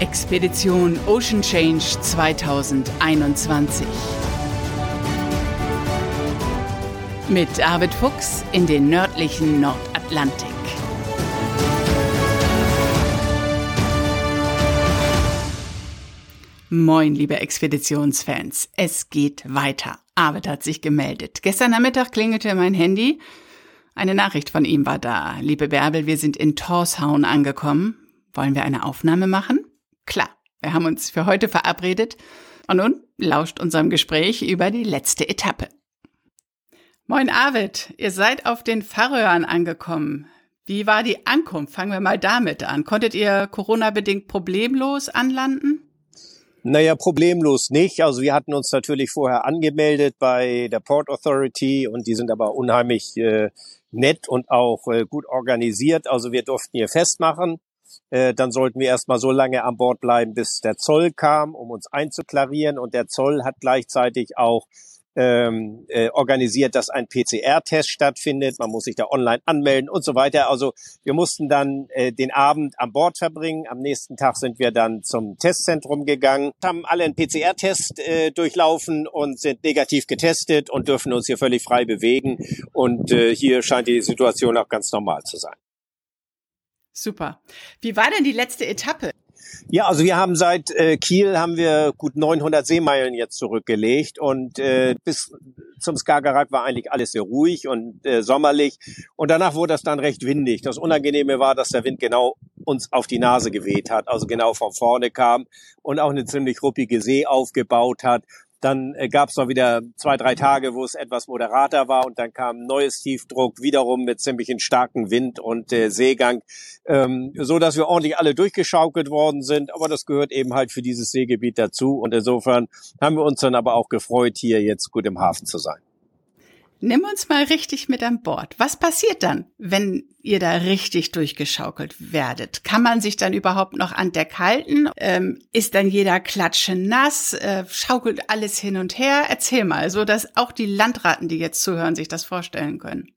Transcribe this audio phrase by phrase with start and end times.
[0.00, 3.86] Expedition Ocean Change 2021.
[7.30, 10.50] Mit Arvid Fuchs in den nördlichen Nordatlantik.
[16.68, 18.68] Moin, liebe Expeditionsfans.
[18.76, 19.98] Es geht weiter.
[20.14, 21.42] Arvid hat sich gemeldet.
[21.42, 23.18] Gestern Nachmittag klingelte mein Handy.
[23.94, 25.36] Eine Nachricht von ihm war da.
[25.40, 27.96] Liebe Bärbel, wir sind in Torshavn angekommen.
[28.34, 29.60] Wollen wir eine Aufnahme machen?
[30.06, 30.30] Klar,
[30.62, 32.16] wir haben uns für heute verabredet
[32.68, 35.68] und nun lauscht unserem Gespräch über die letzte Etappe.
[37.06, 40.26] Moin Arvid, ihr seid auf den Färöern angekommen.
[40.64, 41.74] Wie war die Ankunft?
[41.74, 42.82] Fangen wir mal damit an.
[42.82, 45.82] Konntet ihr Corona-bedingt problemlos anlanden?
[46.64, 48.02] Naja, problemlos nicht.
[48.02, 52.56] Also wir hatten uns natürlich vorher angemeldet bei der Port Authority und die sind aber
[52.56, 53.50] unheimlich äh,
[53.92, 56.08] nett und auch äh, gut organisiert.
[56.08, 57.60] Also wir durften hier festmachen.
[58.10, 61.70] Äh, dann sollten wir erstmal so lange an Bord bleiben, bis der Zoll kam, um
[61.70, 62.78] uns einzuklarieren.
[62.78, 64.66] Und der Zoll hat gleichzeitig auch
[65.16, 68.58] ähm, äh, organisiert, dass ein PCR-Test stattfindet.
[68.58, 70.50] Man muss sich da online anmelden und so weiter.
[70.50, 70.74] Also
[71.04, 73.64] wir mussten dann äh, den Abend an Bord verbringen.
[73.68, 79.06] Am nächsten Tag sind wir dann zum Testzentrum gegangen, haben alle einen PCR-Test äh, durchlaufen
[79.08, 82.38] und sind negativ getestet und dürfen uns hier völlig frei bewegen.
[82.74, 85.54] Und äh, hier scheint die Situation auch ganz normal zu sein.
[86.98, 87.40] Super.
[87.82, 89.10] Wie war denn die letzte Etappe?
[89.68, 94.58] Ja, also wir haben seit äh, Kiel haben wir gut 900 Seemeilen jetzt zurückgelegt und
[94.58, 95.30] äh, bis
[95.78, 98.78] zum Skagerrak war eigentlich alles sehr ruhig und äh, sommerlich
[99.14, 100.62] und danach wurde das dann recht windig.
[100.62, 104.54] Das Unangenehme war, dass der Wind genau uns auf die Nase geweht hat, also genau
[104.54, 105.46] von vorne kam
[105.82, 108.24] und auch eine ziemlich ruppige See aufgebaut hat.
[108.60, 112.18] Dann äh, gab es noch wieder zwei, drei Tage, wo es etwas moderater war und
[112.18, 116.42] dann kam neues Tiefdruck, wiederum mit ziemlich starken Wind und äh, Seegang,
[116.86, 119.74] ähm, so dass wir ordentlich alle durchgeschaukelt worden sind.
[119.74, 122.68] Aber das gehört eben halt für dieses Seegebiet dazu und insofern
[123.00, 125.80] haben wir uns dann aber auch gefreut, hier jetzt gut im Hafen zu sein.
[126.80, 128.54] Nimm uns mal richtig mit an Bord.
[128.58, 132.64] Was passiert dann, wenn ihr da richtig durchgeschaukelt werdet?
[132.64, 134.90] Kann man sich dann überhaupt noch an Deck halten?
[134.96, 137.32] Ähm, ist dann jeder Klatsche nass?
[137.32, 139.24] Äh, schaukelt alles hin und her?
[139.28, 143.15] Erzähl mal, so dass auch die Landratten, die jetzt zuhören, sich das vorstellen können.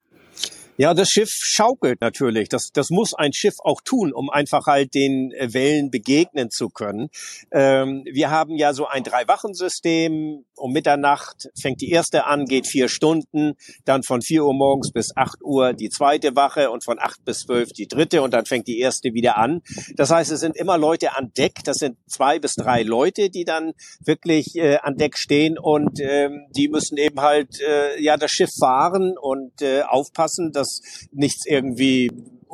[0.82, 2.48] Ja, das Schiff schaukelt natürlich.
[2.48, 6.70] Das, das muss ein Schiff auch tun, um einfach halt den äh, Wellen begegnen zu
[6.70, 7.10] können.
[7.52, 10.46] Ähm, wir haben ja so ein Drei-Wachen-System.
[10.56, 15.16] Um Mitternacht fängt die erste an, geht vier Stunden, dann von vier Uhr morgens bis
[15.18, 18.68] acht Uhr die zweite Wache und von acht bis zwölf die dritte und dann fängt
[18.68, 19.62] die erste wieder an.
[19.96, 21.56] Das heißt, es sind immer Leute an Deck.
[21.66, 23.74] Das sind zwei bis drei Leute, die dann
[24.06, 28.52] wirklich äh, an Deck stehen und ähm, die müssen eben halt äh, ja das Schiff
[28.58, 30.69] fahren und äh, aufpassen, dass
[31.12, 32.12] nichts irgendwie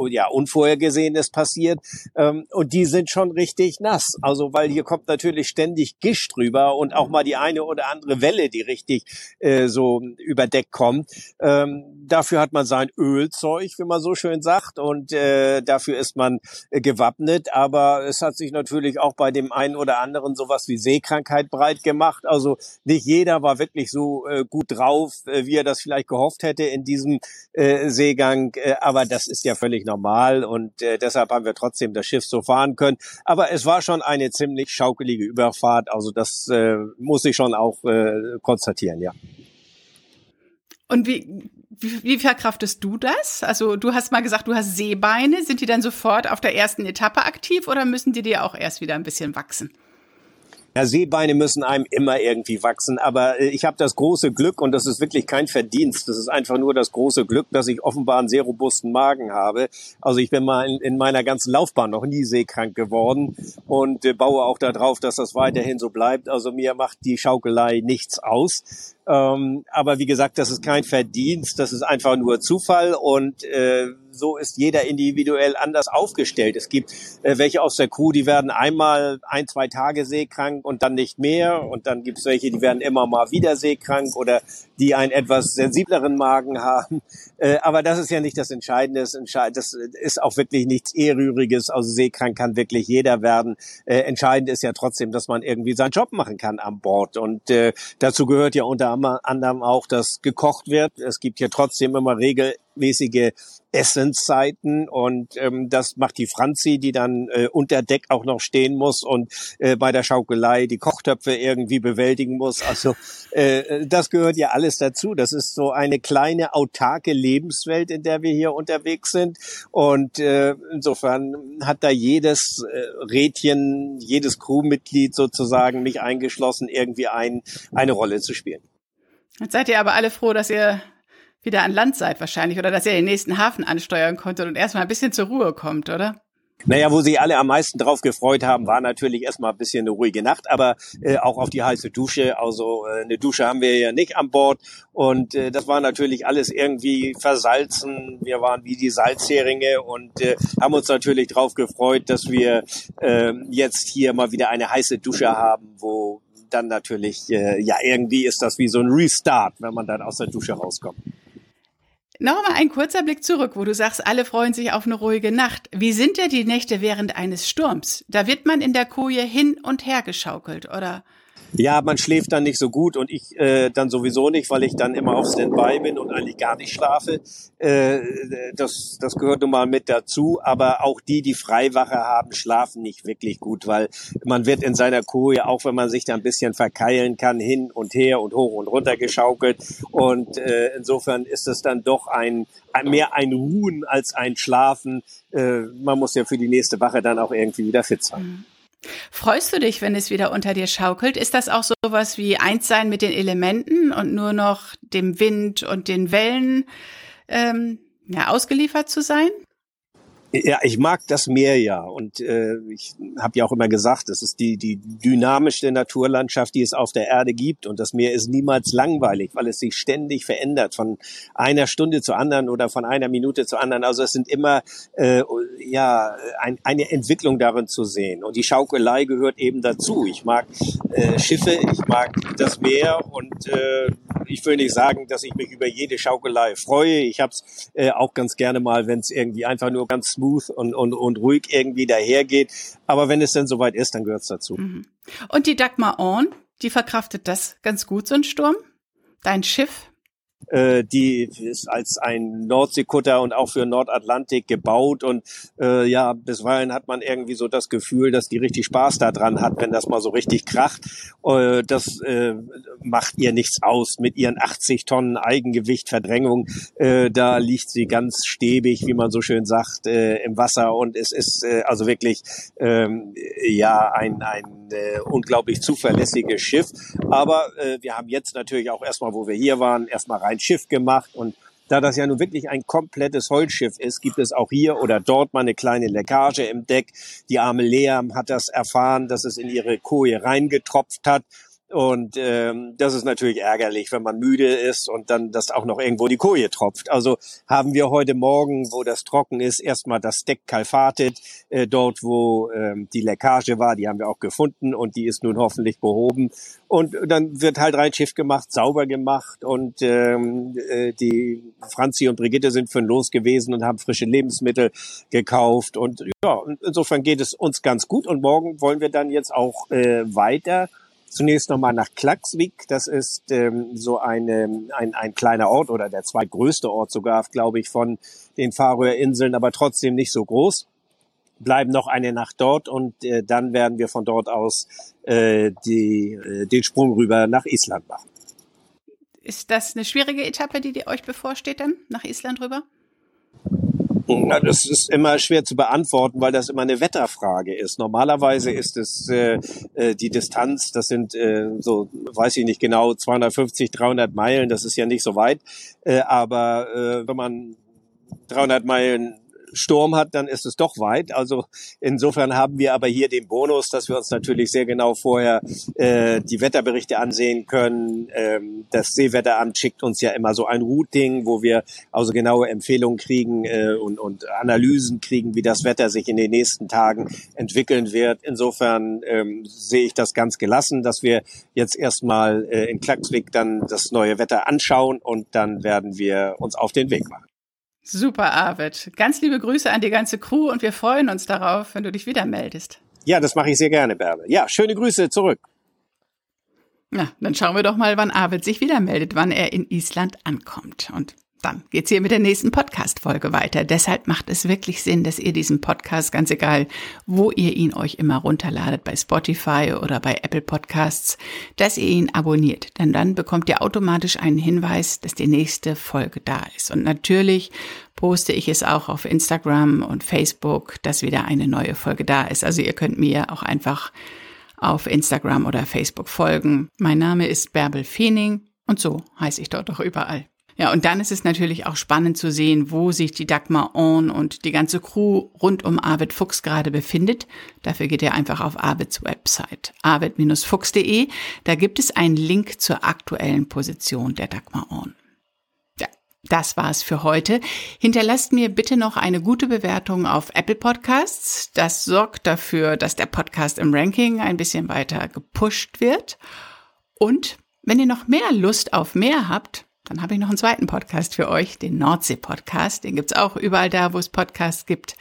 [0.07, 1.79] ja, Unvorhergesehenes passiert.
[2.15, 4.15] Ähm, und die sind schon richtig nass.
[4.21, 8.21] Also, weil hier kommt natürlich ständig Gischt drüber und auch mal die eine oder andere
[8.21, 9.03] Welle, die richtig
[9.39, 11.09] äh, so über Deck kommt.
[11.39, 16.15] Ähm, dafür hat man sein Ölzeug, wie man so schön sagt, und äh, dafür ist
[16.15, 16.39] man
[16.69, 17.53] äh, gewappnet.
[17.53, 21.83] Aber es hat sich natürlich auch bei dem einen oder anderen sowas wie Seekrankheit breit
[21.83, 22.25] gemacht.
[22.25, 26.43] Also nicht jeder war wirklich so äh, gut drauf, äh, wie er das vielleicht gehofft
[26.43, 27.19] hätte in diesem
[27.53, 28.53] äh, Seegang.
[28.55, 32.25] Äh, aber das ist ja völlig normal und äh, deshalb haben wir trotzdem das Schiff
[32.25, 32.97] so fahren können.
[33.23, 37.83] Aber es war schon eine ziemlich schaukelige Überfahrt, also das äh, muss ich schon auch
[37.83, 39.11] äh, konstatieren, ja.
[40.87, 43.43] Und wie, wie, wie verkraftest du das?
[43.43, 45.43] Also du hast mal gesagt, du hast Seebeine.
[45.43, 48.81] Sind die dann sofort auf der ersten Etappe aktiv oder müssen die dir auch erst
[48.81, 49.71] wieder ein bisschen wachsen?
[50.77, 54.73] Ja, Seebeine müssen einem immer irgendwie wachsen, aber äh, ich habe das große Glück und
[54.73, 56.09] das ist wirklich kein Verdienst.
[56.09, 59.69] Das ist einfach nur das große Glück, dass ich offenbar einen sehr robusten Magen habe.
[60.01, 63.37] Also ich bin mal in, in meiner ganzen Laufbahn noch nie seekrank geworden
[63.67, 66.27] und äh, baue auch darauf, dass das weiterhin so bleibt.
[66.27, 68.95] Also mir macht die Schaukelei nichts aus.
[69.07, 73.87] Ähm, aber wie gesagt, das ist kein Verdienst, das ist einfach nur Zufall und äh,
[74.17, 76.55] so ist jeder individuell anders aufgestellt.
[76.55, 76.91] Es gibt
[77.23, 81.19] äh, welche aus der Crew, die werden einmal ein, zwei Tage seekrank und dann nicht
[81.19, 81.63] mehr.
[81.63, 84.41] Und dann gibt es welche, die werden immer mal wieder seekrank oder
[84.79, 87.01] die einen etwas sensibleren Magen haben.
[87.37, 89.01] Äh, aber das ist ja nicht das Entscheidende.
[89.01, 91.69] Das ist auch wirklich nichts Ehrrühriges.
[91.69, 93.55] Also seekrank kann wirklich jeder werden.
[93.85, 97.17] Äh, entscheidend ist ja trotzdem, dass man irgendwie seinen Job machen kann an Bord.
[97.17, 98.91] Und äh, dazu gehört ja unter
[99.23, 100.97] anderem auch, dass gekocht wird.
[100.99, 102.17] Es gibt ja trotzdem immer
[102.75, 103.31] regelmäßige
[103.71, 108.77] Essenszeiten und ähm, das macht die Franzi, die dann äh, unter Deck auch noch stehen
[108.77, 112.61] muss und äh, bei der Schaukelei die Kochtöpfe irgendwie bewältigen muss.
[112.61, 112.95] Also
[113.31, 115.13] äh, das gehört ja alles dazu.
[115.13, 119.37] Das ist so eine kleine autarke Lebenswelt, in der wir hier unterwegs sind
[119.71, 122.79] und äh, insofern hat da jedes äh,
[123.11, 127.41] Rädchen, jedes Crewmitglied sozusagen mich eingeschlossen, irgendwie ein,
[127.73, 128.61] eine Rolle zu spielen.
[129.41, 130.81] Jetzt seid ihr aber alle froh, dass ihr
[131.45, 134.83] wieder an Land seid wahrscheinlich oder dass ihr den nächsten Hafen ansteuern konntet und erstmal
[134.83, 136.21] ein bisschen zur Ruhe kommt, oder?
[136.67, 139.91] Naja, wo sich alle am meisten drauf gefreut haben, war natürlich erstmal ein bisschen eine
[139.91, 142.39] ruhige Nacht, aber äh, auch auf die heiße Dusche.
[142.39, 144.59] Also äh, eine Dusche haben wir ja nicht an Bord
[144.91, 148.19] und äh, das war natürlich alles irgendwie versalzen.
[148.23, 152.63] Wir waren wie die Salzheringe und äh, haben uns natürlich drauf gefreut, dass wir
[152.99, 158.25] äh, jetzt hier mal wieder eine heiße Dusche haben, wo dann natürlich, äh, ja, irgendwie
[158.25, 160.97] ist das wie so ein Restart, wenn man dann aus der Dusche rauskommt.
[162.19, 165.31] Noch mal ein kurzer Blick zurück, wo du sagst, alle freuen sich auf eine ruhige
[165.31, 165.69] Nacht.
[165.71, 168.05] Wie sind ja die Nächte während eines Sturms?
[168.07, 171.03] Da wird man in der Koje hin und her geschaukelt, oder?
[171.57, 174.75] Ja, man schläft dann nicht so gut und ich äh, dann sowieso nicht, weil ich
[174.75, 177.21] dann immer auf Standby bin und eigentlich gar nicht schlafe.
[177.59, 177.99] Äh,
[178.53, 180.39] das, das gehört nun mal mit dazu.
[180.43, 183.89] Aber auch die, die Freiwache haben, schlafen nicht wirklich gut, weil
[184.25, 187.71] man wird in seiner Koje, auch wenn man sich da ein bisschen verkeilen kann, hin
[187.71, 189.57] und her und hoch und runter geschaukelt.
[189.91, 195.03] Und äh, insofern ist es dann doch ein, ein mehr ein Ruhen als ein Schlafen.
[195.31, 198.23] Äh, man muss ja für die nächste Wache dann auch irgendwie wieder fit sein.
[198.23, 198.54] Mhm.
[199.11, 201.17] Freust du dich, wenn es wieder unter dir schaukelt?
[201.17, 205.19] Ist das auch so was wie eins sein mit den Elementen und nur noch dem
[205.19, 206.65] Wind und den Wellen
[207.27, 209.29] ähm, ja, ausgeliefert zu sein?
[210.43, 214.21] Ja, ich mag das Meer ja und äh, ich habe ja auch immer gesagt, es
[214.21, 218.27] ist die die dynamischste Naturlandschaft, die es auf der Erde gibt und das Meer ist
[218.27, 220.97] niemals langweilig, weil es sich ständig verändert von
[221.33, 223.83] einer Stunde zur anderen oder von einer Minute zur anderen.
[223.83, 224.61] Also es sind immer
[224.93, 225.23] äh,
[225.59, 230.05] ja ein, eine Entwicklung darin zu sehen und die Schaukelei gehört eben dazu.
[230.05, 230.47] Ich mag
[230.91, 233.89] äh, Schiffe, ich mag das Meer und äh,
[234.35, 236.99] ich will nicht sagen, dass ich mich über jede Schaukelei freue.
[236.99, 240.49] Ich habe es äh, auch ganz gerne mal, wenn es irgendwie einfach nur ganz smooth
[240.49, 242.51] und, und, und ruhig irgendwie dahergeht.
[242.85, 244.55] Aber wenn es denn soweit ist, dann gehört es dazu.
[244.55, 244.85] Mhm.
[245.29, 246.27] Und die Dagmar Orn,
[246.61, 248.55] die verkraftet das ganz gut, so ein Sturm?
[249.23, 249.89] Dein Schiff?
[250.47, 255.23] Äh, die ist als ein Nordseekutter und auch für Nordatlantik gebaut und
[255.59, 259.53] äh, ja, bisweilen hat man irgendwie so das Gefühl, dass die richtig Spaß daran hat,
[259.57, 260.81] wenn das mal so richtig kracht.
[261.23, 262.35] Äh, das äh,
[262.83, 266.47] macht ihr nichts aus mit ihren 80 Tonnen Eigengewicht, Verdrängung.
[266.75, 270.95] Äh, da liegt sie ganz stäbig, wie man so schön sagt, äh, im Wasser und
[270.95, 272.21] es ist äh, also wirklich
[272.57, 273.13] ähm,
[273.47, 276.67] ja ein, ein äh, unglaublich zuverlässiges Schiff.
[277.09, 280.67] Aber äh, wir haben jetzt natürlich auch erstmal, wo wir hier waren, erstmal rein Schiff
[280.67, 281.35] gemacht und
[281.67, 285.33] da das ja nun wirklich ein komplettes Holzschiff ist, gibt es auch hier oder dort
[285.33, 286.93] mal eine kleine Leckage im Deck.
[287.29, 291.23] Die arme Lea hat das erfahren, dass es in ihre Koje reingetropft hat.
[291.71, 295.79] Und ähm, das ist natürlich ärgerlich, wenn man müde ist und dann das auch noch
[295.79, 296.91] irgendwo die Koje tropft.
[296.91, 297.17] Also
[297.47, 301.19] haben wir heute Morgen, wo das trocken ist, erstmal das Deck kalfatet,
[301.49, 305.23] äh, dort wo ähm, die Leckage war, die haben wir auch gefunden und die ist
[305.23, 306.29] nun hoffentlich behoben.
[306.67, 311.41] Und dann wird halt rein Schiff gemacht, sauber gemacht und ähm, äh, die
[311.73, 314.71] Franzi und Brigitte sind für los gewesen und haben frische Lebensmittel
[315.09, 315.77] gekauft.
[315.77, 319.71] Und ja, insofern geht es uns ganz gut und morgen wollen wir dann jetzt auch
[319.71, 320.69] äh, weiter
[321.09, 322.65] Zunächst nochmal nach Klaxvik.
[322.67, 327.59] Das ist ähm, so eine, ein, ein kleiner Ort oder der zweitgrößte Ort sogar, glaube
[327.59, 327.97] ich, von
[328.37, 330.67] den Färöerinseln, aber trotzdem nicht so groß.
[331.39, 334.67] Bleiben noch eine Nacht dort und äh, dann werden wir von dort aus
[335.03, 338.09] äh, die, äh, den Sprung rüber nach Island machen.
[339.21, 342.63] Ist das eine schwierige Etappe, die, die euch bevorsteht dann, nach Island rüber?
[344.07, 347.79] Na, das ist immer schwer zu beantworten, weil das immer eine Wetterfrage ist.
[347.79, 349.39] Normalerweise ist es äh,
[349.73, 354.63] äh die Distanz, das sind äh, so, weiß ich nicht genau, 250, 300 Meilen, das
[354.63, 355.41] ist ja nicht so weit.
[355.81, 357.55] Äh, aber äh, wenn man
[358.27, 359.15] 300 Meilen
[359.55, 361.13] Sturm hat, dann ist es doch weit.
[361.13, 361.45] Also
[361.79, 365.41] insofern haben wir aber hier den Bonus, dass wir uns natürlich sehr genau vorher
[365.75, 368.09] äh, die Wetterberichte ansehen können.
[368.13, 372.97] Ähm, das Seewetteramt schickt uns ja immer so ein Routing, wo wir also genaue Empfehlungen
[372.97, 377.91] kriegen äh, und, und Analysen kriegen, wie das Wetter sich in den nächsten Tagen entwickeln
[377.91, 378.19] wird.
[378.23, 383.61] Insofern ähm, sehe ich das ganz gelassen, dass wir jetzt erstmal äh, in Klaxvik dann
[383.67, 387.25] das neue Wetter anschauen und dann werden wir uns auf den Weg machen.
[387.87, 388.91] Super, Arvid.
[388.95, 392.07] Ganz liebe Grüße an die ganze Crew und wir freuen uns darauf, wenn du dich
[392.07, 392.81] wieder meldest.
[393.05, 394.25] Ja, das mache ich sehr gerne, Bärbel.
[394.27, 395.39] Ja, schöne Grüße zurück.
[396.91, 400.17] Ja, dann schauen wir doch mal, wann Arvid sich wieder meldet, wann er in Island
[400.23, 400.91] ankommt.
[400.95, 401.15] Und
[401.45, 403.63] dann geht's hier mit der nächsten Podcast-Folge weiter.
[403.63, 406.65] Deshalb macht es wirklich Sinn, dass ihr diesen Podcast, ganz egal,
[407.05, 411.19] wo ihr ihn euch immer runterladet, bei Spotify oder bei Apple Podcasts,
[411.55, 412.79] dass ihr ihn abonniert.
[412.79, 416.71] Denn dann bekommt ihr automatisch einen Hinweis, dass die nächste Folge da ist.
[416.71, 417.51] Und natürlich
[417.95, 422.43] poste ich es auch auf Instagram und Facebook, dass wieder eine neue Folge da ist.
[422.43, 423.91] Also ihr könnt mir auch einfach
[424.57, 426.69] auf Instagram oder Facebook folgen.
[426.79, 430.25] Mein Name ist Bärbel Feening und so heiße ich dort auch überall.
[430.57, 434.09] Ja, und dann ist es natürlich auch spannend zu sehen, wo sich die Dagmar On
[434.09, 437.27] und die ganze Crew rund um Arvid Fuchs gerade befindet.
[437.61, 441.09] Dafür geht ihr einfach auf Arvids Website, arvid-fuchs.de.
[441.43, 444.95] Da gibt es einen Link zur aktuellen Position der Dagmar On.
[445.77, 445.87] Ja,
[446.23, 447.41] das war's für heute.
[447.79, 451.51] Hinterlasst mir bitte noch eine gute Bewertung auf Apple Podcasts.
[451.51, 456.17] Das sorgt dafür, dass der Podcast im Ranking ein bisschen weiter gepusht wird.
[456.97, 460.67] Und wenn ihr noch mehr Lust auf mehr habt, dann habe ich noch einen zweiten
[460.67, 462.83] Podcast für euch, den Nordsee-Podcast.
[462.83, 464.95] Den gibt's auch überall da, wo es Podcasts gibt.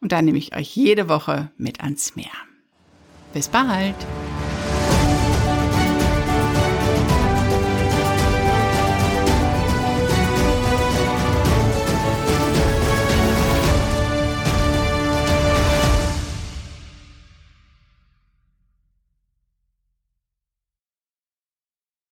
[0.00, 2.32] Und da nehme ich euch jede Woche mit ans Meer.
[3.32, 3.96] Bis bald!